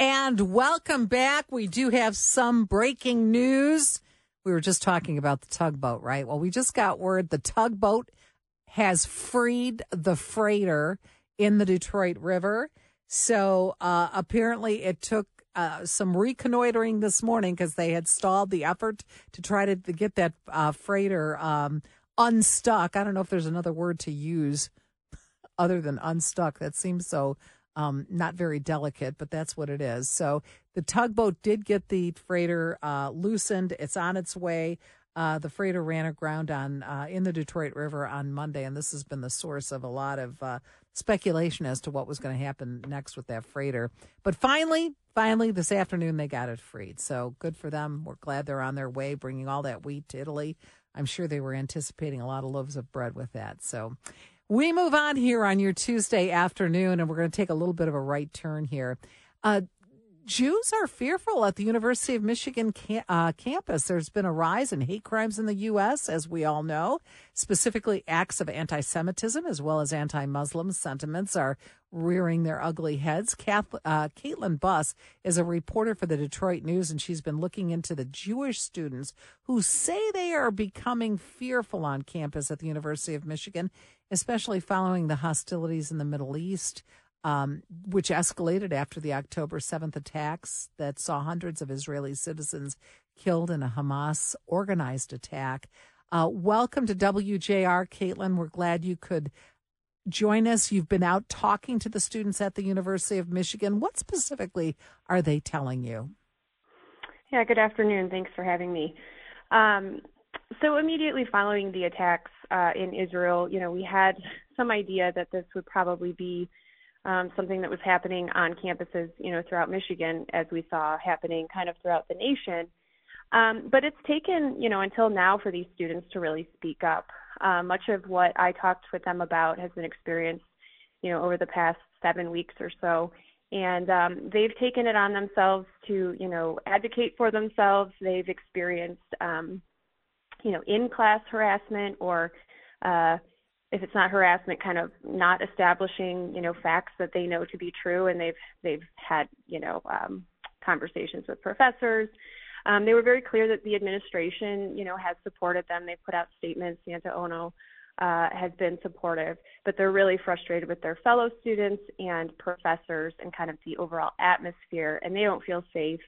And 0.00 0.40
welcome 0.54 1.04
back. 1.04 1.52
We 1.52 1.66
do 1.66 1.90
have 1.90 2.16
some 2.16 2.64
breaking 2.64 3.30
news. 3.30 4.00
We 4.46 4.52
were 4.52 4.62
just 4.62 4.80
talking 4.80 5.18
about 5.18 5.42
the 5.42 5.48
tugboat, 5.48 6.00
right? 6.00 6.26
Well, 6.26 6.38
we 6.38 6.48
just 6.48 6.72
got 6.72 6.98
word 6.98 7.28
the 7.28 7.36
tugboat 7.36 8.10
has 8.68 9.04
freed 9.04 9.82
the 9.90 10.16
freighter 10.16 10.98
in 11.36 11.58
the 11.58 11.66
Detroit 11.66 12.16
River. 12.16 12.70
So 13.08 13.76
uh, 13.78 14.08
apparently, 14.14 14.84
it 14.84 15.02
took 15.02 15.26
uh, 15.54 15.84
some 15.84 16.16
reconnoitering 16.16 17.00
this 17.00 17.22
morning 17.22 17.52
because 17.54 17.74
they 17.74 17.92
had 17.92 18.08
stalled 18.08 18.48
the 18.48 18.64
effort 18.64 19.04
to 19.32 19.42
try 19.42 19.66
to, 19.66 19.76
to 19.76 19.92
get 19.92 20.14
that 20.14 20.32
uh, 20.48 20.72
freighter 20.72 21.36
um, 21.36 21.82
unstuck. 22.16 22.96
I 22.96 23.04
don't 23.04 23.12
know 23.12 23.20
if 23.20 23.28
there's 23.28 23.44
another 23.44 23.74
word 23.74 23.98
to 23.98 24.10
use 24.10 24.70
other 25.58 25.82
than 25.82 25.98
unstuck. 26.02 26.58
That 26.58 26.74
seems 26.74 27.06
so 27.06 27.36
um, 27.76 28.06
not 28.10 28.34
very 28.34 28.58
delicate, 28.58 29.16
but 29.18 29.30
that's 29.30 29.56
what 29.56 29.70
it 29.70 29.80
is. 29.80 30.08
So 30.08 30.42
the 30.74 30.82
tugboat 30.82 31.36
did 31.42 31.64
get 31.64 31.88
the 31.88 32.12
freighter 32.12 32.78
uh, 32.82 33.10
loosened. 33.10 33.74
It's 33.78 33.96
on 33.96 34.16
its 34.16 34.36
way. 34.36 34.78
Uh, 35.16 35.38
the 35.38 35.50
freighter 35.50 35.82
ran 35.82 36.06
aground 36.06 36.50
on 36.50 36.82
uh, 36.84 37.06
in 37.10 37.24
the 37.24 37.32
Detroit 37.32 37.74
River 37.74 38.06
on 38.06 38.32
Monday, 38.32 38.64
and 38.64 38.76
this 38.76 38.92
has 38.92 39.02
been 39.02 39.20
the 39.20 39.30
source 39.30 39.72
of 39.72 39.82
a 39.82 39.88
lot 39.88 40.18
of 40.20 40.40
uh, 40.42 40.60
speculation 40.92 41.66
as 41.66 41.80
to 41.80 41.90
what 41.90 42.06
was 42.06 42.18
going 42.18 42.38
to 42.38 42.44
happen 42.44 42.84
next 42.86 43.16
with 43.16 43.26
that 43.26 43.44
freighter. 43.44 43.90
But 44.22 44.36
finally, 44.36 44.94
finally, 45.14 45.50
this 45.50 45.72
afternoon 45.72 46.16
they 46.16 46.28
got 46.28 46.48
it 46.48 46.60
freed. 46.60 47.00
So 47.00 47.34
good 47.40 47.56
for 47.56 47.70
them. 47.70 48.02
We're 48.04 48.14
glad 48.20 48.46
they're 48.46 48.60
on 48.60 48.76
their 48.76 48.88
way, 48.88 49.14
bringing 49.14 49.48
all 49.48 49.62
that 49.62 49.84
wheat 49.84 50.08
to 50.10 50.18
Italy. 50.18 50.56
I'm 50.94 51.06
sure 51.06 51.26
they 51.26 51.40
were 51.40 51.54
anticipating 51.54 52.20
a 52.20 52.26
lot 52.26 52.44
of 52.44 52.50
loaves 52.50 52.76
of 52.76 52.92
bread 52.92 53.14
with 53.14 53.32
that. 53.32 53.62
So 53.62 53.96
we 54.50 54.72
move 54.72 54.94
on 54.94 55.14
here 55.14 55.44
on 55.44 55.60
your 55.60 55.72
Tuesday 55.72 56.32
afternoon, 56.32 56.98
and 56.98 57.08
we're 57.08 57.14
going 57.14 57.30
to 57.30 57.36
take 57.36 57.50
a 57.50 57.54
little 57.54 57.72
bit 57.72 57.86
of 57.86 57.94
a 57.94 58.00
right 58.00 58.30
turn 58.34 58.64
here. 58.64 58.98
Uh, 59.44 59.60
Jews 60.30 60.72
are 60.72 60.86
fearful 60.86 61.44
at 61.44 61.56
the 61.56 61.64
University 61.64 62.14
of 62.14 62.22
Michigan 62.22 62.72
uh, 63.08 63.32
campus. 63.32 63.82
There's 63.82 64.10
been 64.10 64.24
a 64.24 64.30
rise 64.30 64.72
in 64.72 64.82
hate 64.82 65.02
crimes 65.02 65.40
in 65.40 65.46
the 65.46 65.54
U.S., 65.54 66.08
as 66.08 66.28
we 66.28 66.44
all 66.44 66.62
know. 66.62 67.00
Specifically, 67.34 68.04
acts 68.06 68.40
of 68.40 68.48
anti 68.48 68.78
Semitism 68.78 69.44
as 69.44 69.60
well 69.60 69.80
as 69.80 69.92
anti 69.92 70.26
Muslim 70.26 70.70
sentiments 70.70 71.34
are 71.34 71.58
rearing 71.90 72.44
their 72.44 72.62
ugly 72.62 72.98
heads. 72.98 73.34
Kath, 73.34 73.74
uh, 73.84 74.08
Kaitlyn 74.10 74.60
Buss 74.60 74.94
is 75.24 75.36
a 75.36 75.42
reporter 75.42 75.96
for 75.96 76.06
the 76.06 76.16
Detroit 76.16 76.62
News, 76.62 76.92
and 76.92 77.02
she's 77.02 77.20
been 77.20 77.40
looking 77.40 77.70
into 77.70 77.96
the 77.96 78.04
Jewish 78.04 78.60
students 78.60 79.12
who 79.46 79.60
say 79.60 80.12
they 80.12 80.32
are 80.32 80.52
becoming 80.52 81.18
fearful 81.18 81.84
on 81.84 82.02
campus 82.02 82.52
at 82.52 82.60
the 82.60 82.68
University 82.68 83.16
of 83.16 83.26
Michigan 83.26 83.68
especially 84.10 84.58
following 84.58 85.06
the 85.06 85.16
hostilities 85.16 85.90
in 85.90 85.98
the 85.98 86.04
Middle 86.04 86.36
East, 86.36 86.82
um, 87.24 87.62
which 87.86 88.08
escalated 88.08 88.72
after 88.72 89.00
the 89.00 89.12
October 89.12 89.58
7th 89.58 89.96
attacks 89.96 90.70
that 90.78 90.98
saw 90.98 91.20
hundreds 91.20 91.60
of 91.60 91.70
Israeli 91.70 92.14
citizens 92.14 92.76
killed 93.16 93.50
in 93.50 93.62
a 93.62 93.72
Hamas 93.76 94.34
organized 94.46 95.12
attack. 95.12 95.68
Uh, 96.12 96.28
welcome 96.30 96.86
to 96.86 96.94
WJR, 96.94 97.88
Kaitlyn. 97.88 98.36
We're 98.36 98.48
glad 98.48 98.84
you 98.84 98.96
could 98.96 99.30
join 100.08 100.46
us. 100.46 100.72
You've 100.72 100.88
been 100.88 101.02
out 101.02 101.28
talking 101.28 101.78
to 101.78 101.88
the 101.88 102.00
students 102.00 102.40
at 102.40 102.54
the 102.54 102.64
University 102.64 103.18
of 103.18 103.28
Michigan. 103.28 103.80
What 103.80 103.98
specifically 103.98 104.76
are 105.08 105.22
they 105.22 105.40
telling 105.40 105.84
you? 105.84 106.10
Yeah, 107.30 107.44
good 107.44 107.58
afternoon. 107.58 108.10
Thanks 108.10 108.30
for 108.34 108.42
having 108.42 108.72
me. 108.72 108.94
Um, 109.52 110.00
so 110.60 110.78
immediately 110.78 111.26
following 111.30 111.70
the 111.70 111.84
attacks 111.84 112.30
uh, 112.50 112.70
in 112.74 112.92
Israel, 112.94 113.48
you 113.48 113.60
know, 113.60 113.70
we 113.70 113.84
had 113.84 114.16
some 114.56 114.70
idea 114.70 115.12
that 115.14 115.30
this 115.30 115.44
would 115.54 115.66
probably 115.66 116.12
be 116.12 116.48
um, 117.04 117.30
something 117.36 117.60
that 117.60 117.70
was 117.70 117.78
happening 117.84 118.28
on 118.34 118.54
campuses, 118.54 119.10
you 119.18 119.30
know, 119.30 119.42
throughout 119.48 119.70
Michigan, 119.70 120.26
as 120.32 120.46
we 120.52 120.64
saw 120.68 120.96
happening 121.02 121.46
kind 121.52 121.68
of 121.68 121.76
throughout 121.80 122.06
the 122.08 122.14
nation. 122.14 122.66
Um, 123.32 123.68
but 123.70 123.84
it's 123.84 123.96
taken, 124.06 124.60
you 124.60 124.68
know, 124.68 124.80
until 124.80 125.08
now 125.08 125.38
for 125.38 125.52
these 125.52 125.66
students 125.74 126.06
to 126.12 126.20
really 126.20 126.48
speak 126.56 126.82
up. 126.82 127.06
Uh, 127.40 127.62
much 127.62 127.82
of 127.88 128.08
what 128.08 128.32
I 128.36 128.52
talked 128.52 128.86
with 128.92 129.04
them 129.04 129.20
about 129.20 129.58
has 129.58 129.70
been 129.74 129.84
experienced, 129.84 130.44
you 131.02 131.10
know, 131.10 131.22
over 131.24 131.36
the 131.36 131.46
past 131.46 131.78
seven 132.02 132.30
weeks 132.30 132.54
or 132.60 132.70
so. 132.80 133.12
And 133.52 133.88
um, 133.90 134.30
they've 134.32 134.56
taken 134.60 134.86
it 134.86 134.96
on 134.96 135.12
themselves 135.12 135.66
to, 135.86 136.14
you 136.18 136.28
know, 136.28 136.58
advocate 136.66 137.14
for 137.16 137.30
themselves. 137.30 137.92
They've 138.00 138.28
experienced, 138.28 139.02
um, 139.20 139.62
you 140.44 140.52
know, 140.52 140.62
in 140.66 140.88
class 140.88 141.20
harassment 141.30 141.96
or 142.00 142.32
uh, 142.82 143.18
if 143.72 143.82
it's 143.82 143.94
not 143.94 144.10
harassment, 144.10 144.62
kind 144.62 144.78
of 144.78 144.90
not 145.04 145.40
establishing, 145.42 146.34
you 146.34 146.40
know, 146.40 146.54
facts 146.62 146.92
that 146.98 147.10
they 147.14 147.26
know 147.26 147.44
to 147.44 147.56
be 147.56 147.72
true, 147.82 148.08
and 148.08 148.20
they've 148.20 148.34
they've 148.62 148.82
had, 148.96 149.28
you 149.46 149.60
know, 149.60 149.80
um, 149.84 150.24
conversations 150.64 151.24
with 151.28 151.40
professors. 151.40 152.08
Um, 152.66 152.84
they 152.84 152.94
were 152.94 153.02
very 153.02 153.22
clear 153.22 153.48
that 153.48 153.64
the 153.64 153.74
administration, 153.74 154.76
you 154.76 154.84
know, 154.84 154.96
has 154.96 155.16
supported 155.22 155.64
them. 155.68 155.86
They 155.86 155.96
put 156.04 156.14
out 156.14 156.26
statements. 156.36 156.80
Santa 156.84 157.14
Ono 157.14 157.54
uh, 157.98 158.28
has 158.32 158.50
been 158.58 158.78
supportive, 158.82 159.36
but 159.64 159.76
they're 159.76 159.92
really 159.92 160.18
frustrated 160.24 160.68
with 160.68 160.80
their 160.80 160.98
fellow 161.02 161.30
students 161.40 161.82
and 161.98 162.36
professors 162.38 163.14
and 163.20 163.34
kind 163.34 163.50
of 163.50 163.56
the 163.64 163.76
overall 163.76 164.12
atmosphere, 164.18 165.00
and 165.02 165.14
they 165.14 165.22
don't 165.22 165.44
feel 165.44 165.62
safe. 165.72 166.00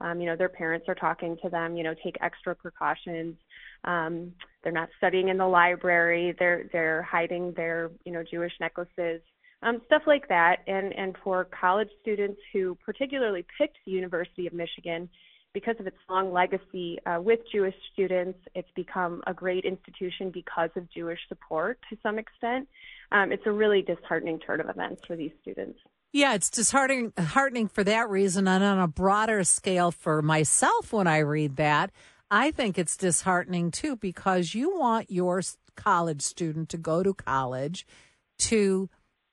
Um, 0.00 0.20
you 0.20 0.26
know, 0.26 0.36
their 0.36 0.48
parents 0.48 0.86
are 0.88 0.94
talking 0.94 1.36
to 1.42 1.50
them. 1.50 1.76
You 1.76 1.84
know, 1.84 1.94
take 2.02 2.16
extra 2.22 2.54
precautions. 2.54 3.36
Um, 3.84 4.32
they're 4.62 4.72
not 4.72 4.90
studying 4.98 5.28
in 5.28 5.38
the 5.38 5.46
library. 5.46 6.34
They're 6.38 6.64
they're 6.72 7.02
hiding 7.02 7.52
their 7.56 7.90
you 8.04 8.12
know 8.12 8.22
Jewish 8.28 8.52
necklaces, 8.60 9.22
um, 9.62 9.80
stuff 9.86 10.02
like 10.06 10.28
that. 10.28 10.58
And 10.66 10.92
and 10.92 11.16
for 11.22 11.46
college 11.58 11.88
students 12.02 12.40
who 12.52 12.76
particularly 12.84 13.44
picked 13.58 13.78
the 13.86 13.92
University 13.92 14.46
of 14.46 14.52
Michigan 14.52 15.08
because 15.52 15.74
of 15.80 15.86
its 15.86 15.96
long 16.08 16.32
legacy 16.32 16.98
uh, 17.06 17.20
with 17.20 17.40
Jewish 17.50 17.74
students, 17.92 18.38
it's 18.54 18.70
become 18.76 19.22
a 19.26 19.34
great 19.34 19.64
institution 19.64 20.30
because 20.30 20.70
of 20.76 20.88
Jewish 20.92 21.18
support 21.28 21.78
to 21.90 21.96
some 22.02 22.18
extent. 22.18 22.68
Um, 23.10 23.32
it's 23.32 23.42
a 23.46 23.50
really 23.50 23.82
disheartening 23.82 24.38
turn 24.38 24.60
of 24.60 24.68
events 24.68 25.02
for 25.06 25.16
these 25.16 25.32
students. 25.42 25.78
Yeah, 26.12 26.34
it's 26.34 26.50
disheartening 26.50 27.12
heartening 27.16 27.68
for 27.68 27.84
that 27.84 28.10
reason, 28.10 28.48
and 28.48 28.64
on 28.64 28.78
a 28.80 28.88
broader 28.88 29.44
scale 29.44 29.92
for 29.92 30.22
myself 30.22 30.92
when 30.92 31.06
I 31.06 31.18
read 31.18 31.56
that. 31.56 31.90
I 32.30 32.52
think 32.52 32.78
it's 32.78 32.96
disheartening 32.96 33.70
too 33.70 33.96
because 33.96 34.54
you 34.54 34.78
want 34.78 35.10
your 35.10 35.42
college 35.74 36.22
student 36.22 36.68
to 36.68 36.78
go 36.78 37.02
to 37.02 37.12
college 37.12 37.86
to 38.38 38.88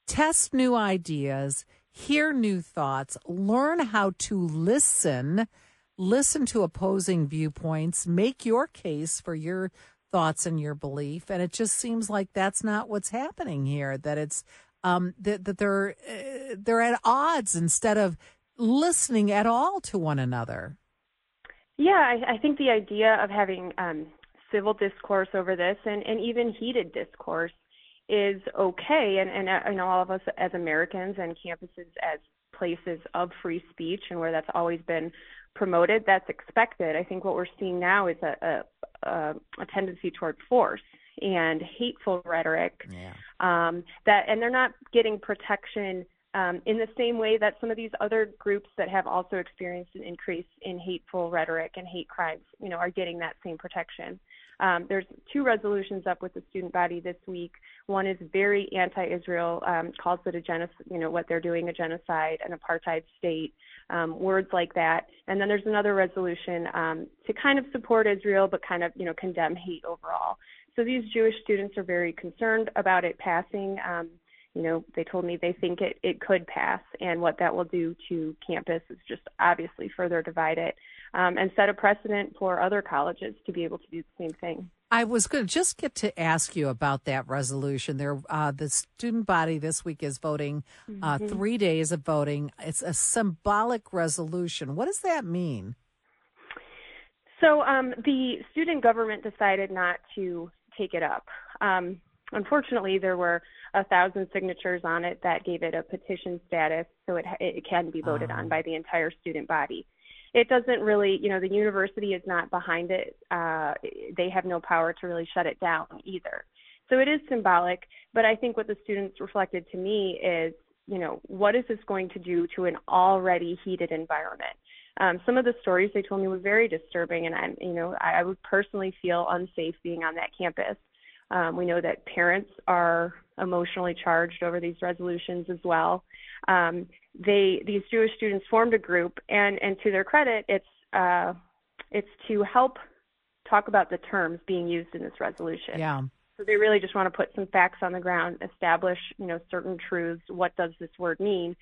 test 0.07 0.53
new 0.53 0.75
ideas, 0.75 1.65
hear 1.91 2.33
new 2.33 2.61
thoughts, 2.61 3.17
learn 3.25 3.79
how 3.79 4.13
to 4.17 4.39
listen, 4.39 5.47
listen 5.97 6.45
to 6.47 6.63
opposing 6.63 7.27
viewpoints, 7.27 8.07
make 8.07 8.45
your 8.45 8.65
case 8.67 9.21
for 9.21 9.35
your 9.35 9.71
thoughts 10.11 10.45
and 10.45 10.59
your 10.59 10.73
belief. 10.73 11.29
And 11.29 11.41
it 11.41 11.51
just 11.51 11.75
seems 11.75 12.09
like 12.09 12.29
that's 12.33 12.63
not 12.63 12.89
what's 12.89 13.09
happening 13.09 13.65
here. 13.65 13.97
That 13.97 14.17
it's 14.17 14.43
um, 14.83 15.13
that 15.19 15.45
that 15.45 15.57
they're 15.57 15.95
uh, 16.09 16.55
they're 16.57 16.81
at 16.81 16.99
odds 17.03 17.55
instead 17.55 17.97
of 17.97 18.17
listening 18.57 19.31
at 19.31 19.45
all 19.45 19.81
to 19.81 19.97
one 19.97 20.17
another. 20.17 20.77
Yeah, 21.77 21.91
I, 21.91 22.33
I 22.33 22.37
think 22.39 22.57
the 22.57 22.69
idea 22.69 23.17
of 23.23 23.29
having 23.29 23.71
um, 23.77 24.07
civil 24.51 24.73
discourse 24.73 25.27
over 25.33 25.55
this 25.55 25.77
and, 25.85 26.03
and 26.05 26.19
even 26.19 26.53
heated 26.53 26.91
discourse 26.93 27.51
is 28.09 28.41
okay. 28.57 29.17
And, 29.19 29.29
and 29.29 29.49
I 29.49 29.73
know 29.73 29.87
all 29.87 30.01
of 30.01 30.11
us 30.11 30.21
as 30.37 30.51
Americans 30.53 31.15
and 31.19 31.35
campuses 31.35 31.87
as 32.01 32.19
places 32.57 32.99
of 33.13 33.29
free 33.41 33.63
speech 33.69 34.01
and 34.09 34.19
where 34.19 34.31
that's 34.31 34.49
always 34.53 34.79
been 34.87 35.11
promoted, 35.55 36.03
that's 36.05 36.29
expected. 36.29 36.95
I 36.95 37.03
think 37.03 37.23
what 37.23 37.35
we're 37.35 37.45
seeing 37.59 37.79
now 37.79 38.07
is 38.07 38.17
a, 38.23 38.63
a, 39.03 39.33
a 39.59 39.65
tendency 39.73 40.11
toward 40.11 40.37
force 40.47 40.81
and 41.21 41.61
hateful 41.77 42.21
rhetoric. 42.25 42.73
Yeah. 42.89 43.13
Um, 43.39 43.83
that 44.05 44.25
and 44.27 44.41
they're 44.41 44.49
not 44.49 44.71
getting 44.93 45.19
protection 45.19 46.05
um, 46.37 46.61
in 46.67 46.77
the 46.77 46.87
same 46.95 47.17
way 47.17 47.37
that 47.39 47.55
some 47.59 47.71
of 47.71 47.77
these 47.77 47.89
other 47.99 48.29
groups 48.37 48.69
that 48.77 48.89
have 48.89 49.07
also 49.07 49.37
experienced 49.37 49.95
an 49.95 50.03
increase 50.03 50.45
in 50.61 50.77
hateful 50.77 51.31
rhetoric 51.31 51.71
and 51.77 51.87
hate 51.87 52.07
crimes, 52.07 52.43
you 52.61 52.69
know, 52.69 52.77
are 52.77 52.91
getting 52.91 53.17
that 53.19 53.35
same 53.43 53.57
protection. 53.57 54.19
Um, 54.59 54.85
there's 54.87 55.05
two 55.33 55.43
resolutions 55.43 56.03
up 56.05 56.21
with 56.21 56.33
the 56.35 56.43
student 56.49 56.73
body 56.73 56.99
this 56.99 57.15
week. 57.25 57.53
One 57.87 58.05
is 58.05 58.17
very 58.31 58.69
anti-Israel, 58.75 59.63
um, 59.65 59.91
calls 60.03 60.19
it 60.27 60.35
a 60.35 60.41
genocide, 60.41 60.87
you 60.91 60.99
know, 60.99 61.09
what 61.09 61.25
they're 61.27 61.39
doing 61.49 61.69
a 61.69 61.73
genocide, 61.73 62.39
an 62.47 62.57
apartheid 62.57 63.03
state, 63.17 63.53
um, 63.89 64.19
words 64.19 64.49
like 64.53 64.73
that. 64.75 65.07
And 65.27 65.41
then 65.41 65.47
there's 65.47 65.65
another 65.65 65.95
resolution 65.95 66.67
um, 66.73 67.07
to 67.25 67.33
kind 67.33 67.57
of 67.57 67.65
support 67.71 68.05
Israel, 68.05 68.47
but 68.47 68.61
kind 68.67 68.83
of, 68.83 68.91
you 68.95 69.05
know, 69.05 69.13
condemn 69.13 69.55
hate 69.55 69.85
overall. 69.85 70.37
So 70.75 70.83
these 70.83 71.03
Jewish 71.13 71.35
students 71.43 71.77
are 71.77 71.83
very 71.83 72.13
concerned 72.13 72.69
about 72.75 73.05
it 73.05 73.17
passing. 73.17 73.77
Um, 73.87 74.09
you 74.57 74.63
know, 74.63 74.83
they 74.95 75.03
told 75.03 75.23
me 75.23 75.37
they 75.39 75.53
think 75.53 75.81
it, 75.81 75.99
it 76.01 76.19
could 76.19 76.47
pass, 76.47 76.81
and 76.99 77.21
what 77.21 77.37
that 77.37 77.55
will 77.55 77.63
do 77.63 77.95
to 78.09 78.35
campus 78.45 78.81
is 78.89 78.97
just 79.07 79.21
obviously 79.39 79.87
further 79.95 80.23
divide 80.23 80.57
it 80.57 80.73
um, 81.13 81.37
and 81.37 81.51
set 81.55 81.69
a 81.69 81.75
precedent 81.75 82.35
for 82.39 82.59
other 82.59 82.81
colleges 82.81 83.35
to 83.45 83.51
be 83.51 83.63
able 83.63 83.77
to 83.77 83.85
do 83.91 84.01
the 84.01 84.23
same 84.23 84.33
thing. 84.41 84.67
I 84.89 85.03
was 85.03 85.27
going 85.27 85.45
to 85.45 85.53
just 85.53 85.77
get 85.77 85.93
to 85.95 86.19
ask 86.19 86.55
you 86.55 86.69
about 86.69 87.03
that 87.03 87.27
resolution. 87.27 87.97
There, 87.97 88.19
uh, 88.31 88.49
the 88.49 88.69
student 88.69 89.27
body 89.27 89.59
this 89.59 89.85
week 89.85 90.01
is 90.01 90.17
voting 90.17 90.63
uh, 91.03 91.19
mm-hmm. 91.19 91.27
three 91.27 91.59
days 91.59 91.91
of 91.91 92.03
voting. 92.03 92.51
It's 92.59 92.81
a 92.81 92.95
symbolic 92.95 93.93
resolution. 93.93 94.75
What 94.75 94.85
does 94.85 95.01
that 95.01 95.23
mean? 95.23 95.75
So 97.41 97.61
um, 97.61 97.93
the 98.03 98.37
student 98.51 98.81
government 98.81 99.21
decided 99.21 99.69
not 99.69 99.97
to 100.15 100.49
take 100.75 100.95
it 100.95 101.03
up. 101.03 101.27
Um, 101.61 102.01
unfortunately, 102.31 102.97
there 102.97 103.17
were 103.17 103.41
a 103.73 103.83
thousand 103.85 104.27
signatures 104.33 104.81
on 104.83 105.05
it 105.05 105.19
that 105.23 105.45
gave 105.45 105.63
it 105.63 105.73
a 105.73 105.83
petition 105.83 106.39
status, 106.47 106.85
so 107.05 107.15
it 107.15 107.25
it 107.39 107.65
can 107.69 107.91
be 107.91 108.01
voted 108.01 108.31
on 108.31 108.45
ah. 108.45 108.49
by 108.49 108.61
the 108.63 108.75
entire 108.75 109.11
student 109.21 109.47
body 109.47 109.85
it 110.33 110.49
doesn't 110.49 110.81
really, 110.81 111.17
you 111.21 111.29
know, 111.29 111.39
the 111.39 111.49
university 111.49 112.13
is 112.13 112.21
not 112.25 112.49
behind 112.49 112.91
it. 112.91 113.15
Uh, 113.31 113.73
they 114.15 114.29
have 114.29 114.45
no 114.45 114.59
power 114.59 114.93
to 114.93 115.07
really 115.07 115.27
shut 115.33 115.45
it 115.45 115.59
down 115.59 115.87
either. 116.03 116.45
So 116.89 116.99
it 116.99 117.07
is 117.07 117.19
symbolic, 117.27 117.83
but 118.13 118.25
I 118.25 118.35
think 118.35 118.55
what 118.55 118.67
the 118.67 118.77
students 118.83 119.19
reflected 119.19 119.65
to 119.71 119.77
me 119.77 120.19
is, 120.23 120.53
you 120.87 120.99
know, 120.99 121.19
what 121.23 121.55
is 121.55 121.63
this 121.67 121.79
going 121.87 122.09
to 122.09 122.19
do 122.19 122.47
to 122.55 122.65
an 122.65 122.77
already 122.87 123.59
heated 123.65 123.91
environment? 123.91 124.55
Um, 124.99 125.19
some 125.25 125.37
of 125.37 125.45
the 125.45 125.53
stories 125.61 125.91
they 125.93 126.01
told 126.01 126.21
me 126.21 126.27
were 126.27 126.37
very 126.37 126.67
disturbing, 126.67 127.25
and 127.25 127.35
I'm, 127.35 127.55
you 127.59 127.73
know, 127.73 127.95
I, 127.99 128.19
I 128.19 128.23
would 128.23 128.41
personally 128.43 128.93
feel 129.01 129.27
unsafe 129.29 129.75
being 129.83 130.03
on 130.03 130.15
that 130.15 130.29
campus. 130.37 130.77
Um, 131.31 131.55
we 131.57 131.65
know 131.65 131.81
that 131.81 132.05
parents 132.05 132.49
are 132.67 133.13
emotionally 133.41 133.95
charged 134.03 134.43
over 134.43 134.59
these 134.59 134.75
resolutions 134.81 135.47
as 135.49 135.59
well. 135.63 136.03
Um, 136.47 136.87
they 137.19 137.61
these 137.65 137.81
Jewish 137.91 138.11
students 138.15 138.45
formed 138.49 138.73
a 138.73 138.77
group, 138.77 139.19
and 139.29 139.61
and 139.61 139.77
to 139.83 139.91
their 139.91 140.03
credit, 140.03 140.45
it's 140.47 140.65
uh, 140.93 141.33
it's 141.91 142.07
to 142.27 142.43
help 142.43 142.77
talk 143.49 143.67
about 143.67 143.89
the 143.89 143.97
terms 143.97 144.39
being 144.47 144.67
used 144.67 144.93
in 144.93 145.01
this 145.01 145.19
resolution. 145.19 145.79
Yeah. 145.79 146.01
So 146.37 146.43
they 146.45 146.55
really 146.55 146.79
just 146.79 146.93
want 146.93 147.11
to 147.11 147.17
put 147.17 147.33
some 147.33 147.47
facts 147.47 147.79
on 147.81 147.91
the 147.91 147.99
ground, 147.99 148.37
establish 148.41 148.99
you 149.17 149.25
know 149.25 149.39
certain 149.49 149.77
truths. 149.89 150.23
What 150.29 150.55
does 150.55 150.71
this 150.79 150.91
word 150.99 151.19
mean? 151.19 151.55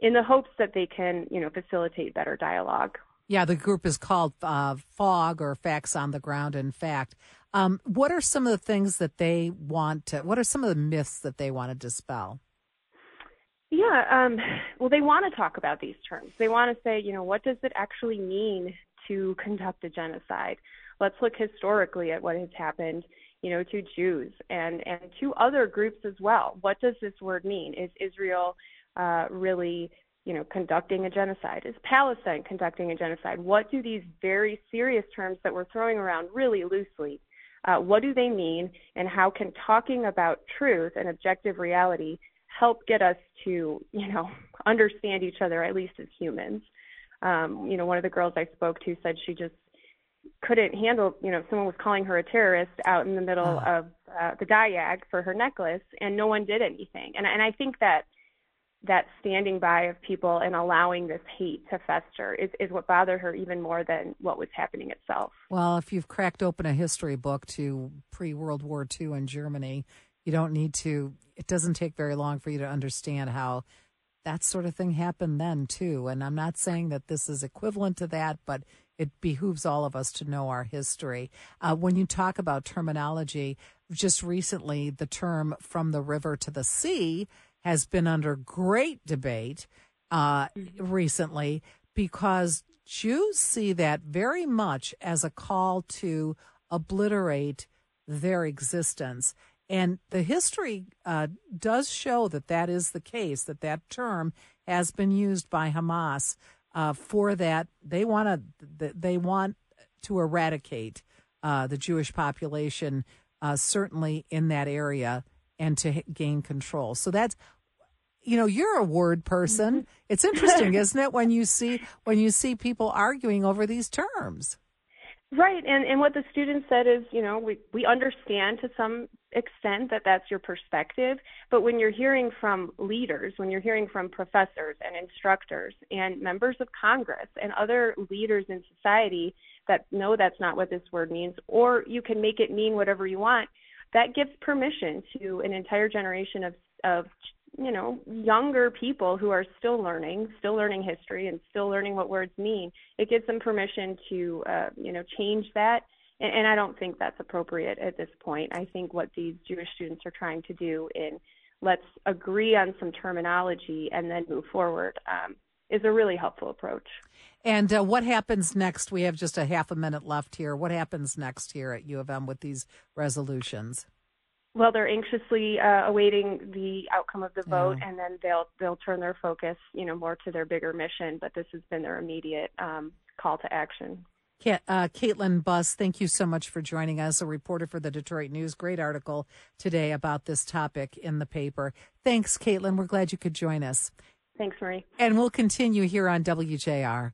In 0.00 0.12
the 0.12 0.22
hopes 0.22 0.50
that 0.58 0.72
they 0.74 0.86
can 0.86 1.26
you 1.30 1.40
know 1.40 1.50
facilitate 1.50 2.14
better 2.14 2.36
dialogue. 2.36 2.98
Yeah, 3.28 3.44
the 3.44 3.56
group 3.56 3.86
is 3.86 3.96
called 3.96 4.34
uh, 4.42 4.76
FOG 4.96 5.40
or 5.40 5.54
Facts 5.54 5.96
on 5.96 6.10
the 6.10 6.20
Ground. 6.20 6.54
In 6.54 6.72
fact, 6.72 7.14
um, 7.54 7.80
what 7.84 8.10
are 8.10 8.20
some 8.20 8.46
of 8.46 8.50
the 8.50 8.58
things 8.58 8.98
that 8.98 9.18
they 9.18 9.50
want 9.50 10.06
to? 10.06 10.20
What 10.20 10.38
are 10.38 10.44
some 10.44 10.62
of 10.64 10.68
the 10.68 10.76
myths 10.76 11.20
that 11.20 11.38
they 11.38 11.50
want 11.50 11.70
to 11.70 11.74
dispel? 11.74 12.40
Yeah, 13.70 14.04
um, 14.10 14.38
well, 14.78 14.90
they 14.90 15.00
want 15.00 15.30
to 15.30 15.34
talk 15.34 15.56
about 15.56 15.80
these 15.80 15.94
terms. 16.06 16.30
They 16.38 16.48
want 16.48 16.76
to 16.76 16.82
say, 16.82 17.00
you 17.00 17.12
know, 17.12 17.22
what 17.22 17.42
does 17.42 17.56
it 17.62 17.72
actually 17.74 18.18
mean 18.18 18.74
to 19.08 19.34
conduct 19.42 19.82
a 19.84 19.88
genocide? 19.88 20.58
Let's 21.00 21.14
look 21.22 21.32
historically 21.36 22.12
at 22.12 22.22
what 22.22 22.36
has 22.36 22.50
happened, 22.56 23.04
you 23.40 23.50
know, 23.50 23.62
to 23.64 23.82
Jews 23.96 24.32
and 24.50 24.86
and 24.86 25.00
to 25.20 25.32
other 25.34 25.66
groups 25.66 26.04
as 26.04 26.14
well. 26.20 26.58
What 26.60 26.80
does 26.80 26.94
this 27.00 27.14
word 27.22 27.46
mean? 27.46 27.72
Is 27.74 27.90
Israel 27.98 28.56
uh, 28.96 29.26
really, 29.30 29.90
you 30.24 30.34
know, 30.34 30.44
conducting 30.44 31.06
a 31.06 31.10
genocide? 31.10 31.62
Is 31.64 31.74
Palestine 31.82 32.42
conducting 32.44 32.90
a 32.92 32.96
genocide? 32.96 33.38
What 33.38 33.70
do 33.70 33.82
these 33.82 34.02
very 34.20 34.60
serious 34.70 35.04
terms 35.14 35.38
that 35.42 35.52
we're 35.52 35.66
throwing 35.66 35.98
around 35.98 36.28
really 36.32 36.64
loosely? 36.64 37.20
Uh, 37.64 37.76
what 37.76 38.02
do 38.02 38.12
they 38.12 38.28
mean, 38.28 38.70
and 38.96 39.08
how 39.08 39.30
can 39.30 39.52
talking 39.66 40.06
about 40.06 40.40
truth 40.58 40.92
and 40.96 41.08
objective 41.08 41.58
reality 41.58 42.18
help 42.58 42.84
get 42.86 43.02
us 43.02 43.16
to, 43.44 43.84
you 43.92 44.12
know, 44.12 44.28
understand 44.66 45.22
each 45.22 45.40
other 45.40 45.62
at 45.64 45.74
least 45.74 45.94
as 46.00 46.06
humans. 46.18 46.62
Um, 47.22 47.66
you 47.70 47.76
know, 47.76 47.86
one 47.86 47.98
of 47.98 48.02
the 48.02 48.10
girls 48.10 48.32
I 48.36 48.46
spoke 48.54 48.80
to 48.80 48.96
said 49.02 49.16
she 49.24 49.34
just 49.34 49.54
couldn't 50.42 50.74
handle, 50.74 51.14
you 51.22 51.30
know, 51.30 51.42
someone 51.48 51.66
was 51.66 51.74
calling 51.82 52.04
her 52.04 52.18
a 52.18 52.22
terrorist 52.22 52.72
out 52.84 53.06
in 53.06 53.14
the 53.14 53.20
middle 53.20 53.60
uh. 53.60 53.78
of 53.78 53.86
uh, 54.20 54.32
the 54.38 54.46
diag 54.46 54.98
for 55.10 55.22
her 55.22 55.34
necklace, 55.34 55.82
and 56.00 56.16
no 56.16 56.26
one 56.26 56.44
did 56.44 56.62
anything. 56.62 57.12
And 57.16 57.26
and 57.26 57.40
I 57.40 57.50
think 57.52 57.78
that 57.78 58.02
that 58.84 59.06
standing 59.20 59.58
by 59.58 59.82
of 59.82 60.00
people 60.02 60.38
and 60.38 60.56
allowing 60.56 61.06
this 61.06 61.20
hate 61.38 61.64
to 61.70 61.78
fester 61.86 62.34
is, 62.34 62.50
is 62.58 62.70
what 62.70 62.86
bothered 62.86 63.20
her 63.20 63.34
even 63.34 63.60
more 63.60 63.84
than 63.84 64.14
what 64.20 64.38
was 64.38 64.48
happening 64.54 64.90
itself. 64.90 65.32
Well, 65.50 65.76
if 65.76 65.92
you've 65.92 66.08
cracked 66.08 66.42
open 66.42 66.66
a 66.66 66.72
history 66.72 67.16
book 67.16 67.46
to 67.46 67.92
pre 68.10 68.34
World 68.34 68.62
War 68.62 68.86
II 69.00 69.12
in 69.12 69.26
Germany, 69.26 69.84
you 70.24 70.32
don't 70.32 70.52
need 70.52 70.74
to 70.74 71.14
it 71.36 71.46
doesn't 71.46 71.74
take 71.74 71.96
very 71.96 72.14
long 72.14 72.38
for 72.38 72.50
you 72.50 72.58
to 72.58 72.68
understand 72.68 73.30
how 73.30 73.64
that 74.24 74.44
sort 74.44 74.66
of 74.66 74.74
thing 74.74 74.92
happened 74.92 75.40
then 75.40 75.66
too 75.66 76.08
and 76.08 76.22
i'm 76.22 76.34
not 76.34 76.56
saying 76.56 76.88
that 76.88 77.08
this 77.08 77.28
is 77.28 77.42
equivalent 77.42 77.96
to 77.96 78.06
that 78.06 78.38
but 78.46 78.62
it 78.98 79.10
behooves 79.20 79.66
all 79.66 79.84
of 79.84 79.96
us 79.96 80.12
to 80.12 80.28
know 80.28 80.48
our 80.48 80.64
history 80.64 81.30
uh, 81.60 81.74
when 81.74 81.96
you 81.96 82.06
talk 82.06 82.38
about 82.38 82.64
terminology 82.64 83.56
just 83.90 84.22
recently 84.22 84.90
the 84.90 85.06
term 85.06 85.54
from 85.60 85.90
the 85.90 86.02
river 86.02 86.36
to 86.36 86.50
the 86.50 86.64
sea 86.64 87.26
has 87.64 87.86
been 87.86 88.06
under 88.06 88.36
great 88.36 89.04
debate 89.06 89.66
uh, 90.10 90.46
mm-hmm. 90.48 90.90
recently 90.92 91.62
because 91.94 92.64
jews 92.84 93.38
see 93.38 93.72
that 93.72 94.00
very 94.00 94.46
much 94.46 94.94
as 95.00 95.24
a 95.24 95.30
call 95.30 95.82
to 95.82 96.36
obliterate 96.70 97.66
their 98.06 98.44
existence 98.44 99.34
and 99.72 100.00
the 100.10 100.22
history 100.22 100.84
uh, 101.06 101.28
does 101.56 101.90
show 101.90 102.28
that 102.28 102.48
that 102.48 102.68
is 102.68 102.90
the 102.90 103.00
case, 103.00 103.44
that 103.44 103.62
that 103.62 103.88
term 103.88 104.34
has 104.66 104.90
been 104.90 105.10
used 105.10 105.48
by 105.48 105.70
Hamas 105.70 106.36
uh, 106.74 106.92
for 106.92 107.34
that. 107.34 107.68
They 107.82 108.04
want 108.04 108.42
to 108.78 108.92
they 108.94 109.16
want 109.16 109.56
to 110.02 110.20
eradicate 110.20 111.02
uh, 111.42 111.66
the 111.68 111.78
Jewish 111.78 112.12
population, 112.12 113.06
uh, 113.40 113.56
certainly 113.56 114.26
in 114.28 114.48
that 114.48 114.68
area, 114.68 115.24
and 115.62 115.78
to 115.78 116.02
gain 116.12 116.42
control. 116.42 116.96
So 116.96 117.10
that's 117.12 117.36
you 118.22 118.36
know 118.36 118.46
you're 118.46 118.78
a 118.78 118.84
word 118.84 119.24
person. 119.24 119.74
Mm-hmm. 119.74 119.90
It's 120.08 120.24
interesting, 120.24 120.74
isn't 120.74 120.98
it, 120.98 121.12
when 121.12 121.30
you 121.30 121.44
see 121.44 121.80
when 122.04 122.18
you 122.18 122.30
see 122.30 122.54
people 122.56 122.90
arguing 122.90 123.44
over 123.44 123.64
these 123.66 123.88
terms. 123.88 124.58
Right, 125.34 125.64
and 125.64 125.86
and 125.86 125.98
what 125.98 126.12
the 126.12 126.24
student 126.30 126.64
said 126.68 126.86
is, 126.86 127.04
you 127.10 127.22
know, 127.22 127.38
we 127.38 127.58
we 127.72 127.86
understand 127.86 128.58
to 128.60 128.70
some 128.76 129.08
extent 129.30 129.88
that 129.90 130.02
that's 130.04 130.30
your 130.30 130.40
perspective, 130.40 131.16
but 131.50 131.62
when 131.62 131.78
you're 131.78 131.90
hearing 131.90 132.30
from 132.38 132.72
leaders, 132.76 133.32
when 133.38 133.50
you're 133.50 133.62
hearing 133.62 133.88
from 133.88 134.10
professors 134.10 134.76
and 134.84 134.94
instructors 134.94 135.74
and 135.90 136.20
members 136.20 136.56
of 136.60 136.68
Congress 136.78 137.28
and 137.40 137.50
other 137.52 137.94
leaders 138.10 138.44
in 138.50 138.62
society 138.76 139.34
that 139.68 139.86
know 139.90 140.16
that's 140.16 140.38
not 140.38 140.56
what 140.56 140.68
this 140.68 140.82
word 140.92 141.10
means, 141.10 141.34
or 141.46 141.82
you 141.86 142.02
can 142.02 142.20
make 142.20 142.40
it 142.40 142.50
mean 142.50 142.74
whatever 142.74 143.06
you 143.06 143.18
want, 143.18 143.48
that 143.92 144.14
gives 144.14 144.30
permission 144.40 145.02
to 145.18 145.40
an 145.40 145.52
entire 145.52 145.88
generation 145.88 146.44
of 146.44 146.54
of 146.84 147.06
you 147.58 147.70
know 147.70 147.98
younger 148.06 148.70
people 148.70 149.16
who 149.16 149.30
are 149.30 149.44
still 149.58 149.82
learning 149.82 150.28
still 150.38 150.54
learning 150.54 150.82
history 150.82 151.28
and 151.28 151.38
still 151.50 151.68
learning 151.68 151.94
what 151.94 152.08
words 152.08 152.32
mean 152.38 152.72
it 152.98 153.10
gives 153.10 153.26
them 153.26 153.38
permission 153.38 153.96
to 154.08 154.42
uh, 154.48 154.68
you 154.76 154.92
know 154.92 155.02
change 155.18 155.46
that. 155.54 155.80
And, 156.20 156.32
and 156.34 156.46
i 156.46 156.54
don't 156.54 156.78
think 156.78 156.98
that's 156.98 157.18
appropriate 157.20 157.78
at 157.78 157.96
this 157.96 158.08
point. 158.20 158.52
I 158.54 158.66
think 158.72 158.94
what 158.94 159.10
these 159.16 159.34
jewish 159.46 159.68
students 159.74 160.02
are 160.06 160.12
trying 160.12 160.42
to 160.42 160.54
do 160.54 160.88
in 160.94 161.18
let's 161.60 161.82
agree 162.06 162.56
on 162.56 162.74
some 162.80 162.90
terminology 162.92 163.88
and 163.92 164.10
then 164.10 164.24
move 164.28 164.44
forward 164.50 164.98
um, 165.06 165.36
is 165.72 165.80
a 165.84 165.90
really 165.90 166.16
helpful 166.16 166.50
approach 166.50 166.86
and 167.44 167.72
uh, 167.72 167.82
what 167.82 168.04
happens 168.04 168.54
next 168.54 168.92
we 168.92 169.02
have 169.02 169.16
just 169.16 169.36
a 169.36 169.44
half 169.44 169.70
a 169.70 169.76
minute 169.76 170.06
left 170.06 170.36
here 170.36 170.54
what 170.54 170.70
happens 170.70 171.18
next 171.18 171.52
here 171.52 171.72
at 171.72 171.84
u 171.86 171.98
of 171.98 172.08
m 172.08 172.26
with 172.26 172.40
these 172.40 172.66
resolutions 172.94 173.86
well, 174.54 174.70
they're 174.70 174.88
anxiously 174.88 175.58
uh, 175.58 175.86
awaiting 175.86 176.50
the 176.52 176.82
outcome 176.92 177.22
of 177.22 177.32
the 177.34 177.42
vote, 177.48 177.78
yeah. 177.80 177.88
and 177.88 177.98
then 177.98 178.18
they'll 178.22 178.48
they'll 178.60 178.76
turn 178.76 179.00
their 179.00 179.16
focus, 179.22 179.56
you 179.72 179.86
know, 179.86 179.96
more 179.96 180.16
to 180.26 180.30
their 180.30 180.44
bigger 180.44 180.74
mission. 180.74 181.16
But 181.18 181.32
this 181.34 181.46
has 181.52 181.62
been 181.70 181.80
their 181.80 181.98
immediate 181.98 182.50
um, 182.58 182.92
call 183.18 183.38
to 183.38 183.52
action. 183.52 184.04
Uh, 184.44 184.88
Kaitlyn 184.88 185.42
Buss, 185.44 185.74
thank 185.74 186.00
you 186.00 186.08
so 186.08 186.26
much 186.26 186.48
for 186.48 186.60
joining 186.60 187.00
us, 187.00 187.22
a 187.22 187.26
reporter 187.26 187.66
for 187.66 187.78
the 187.78 187.92
Detroit 187.92 188.32
News. 188.32 188.54
Great 188.54 188.80
article 188.80 189.26
today 189.56 189.92
about 189.92 190.24
this 190.24 190.44
topic 190.44 190.98
in 190.98 191.20
the 191.20 191.26
paper. 191.26 191.72
Thanks, 192.02 192.36
Kaitlyn. 192.36 192.76
We're 192.76 192.86
glad 192.86 193.12
you 193.12 193.18
could 193.18 193.34
join 193.34 193.62
us. 193.62 193.92
Thanks, 194.42 194.60
Marie. 194.60 194.84
And 194.98 195.16
we'll 195.16 195.30
continue 195.30 195.84
here 195.84 196.08
on 196.08 196.24
WJR. 196.24 197.12